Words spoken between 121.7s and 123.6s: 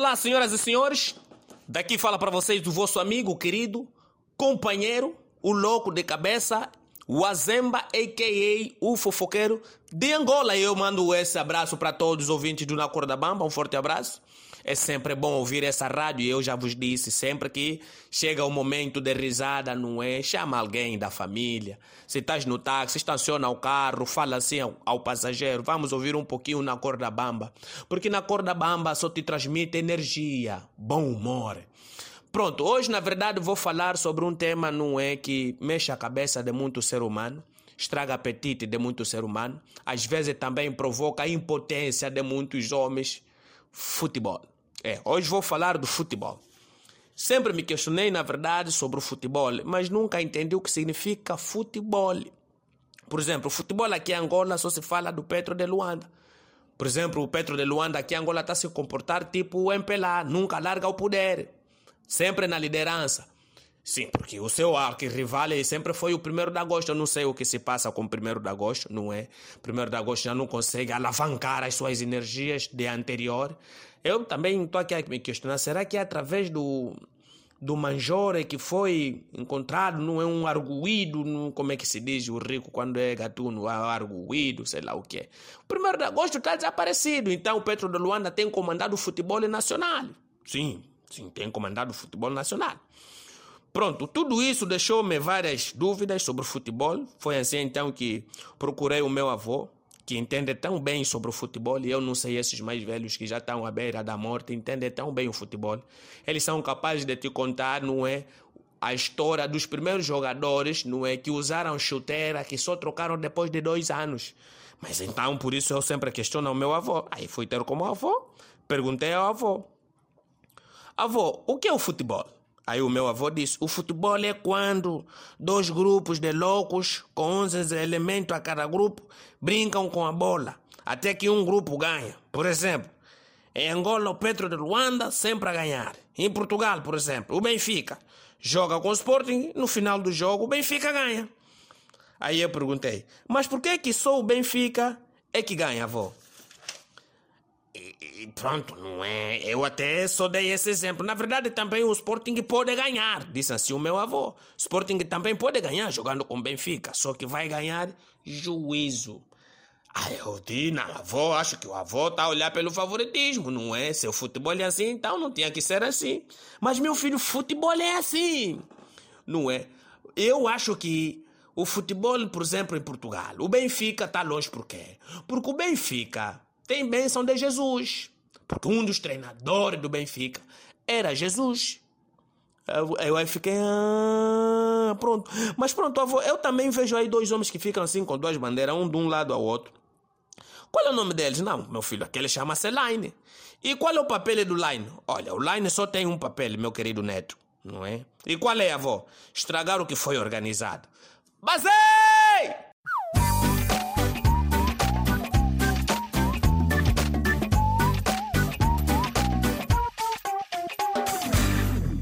o futebol? Aí o meu avô disse: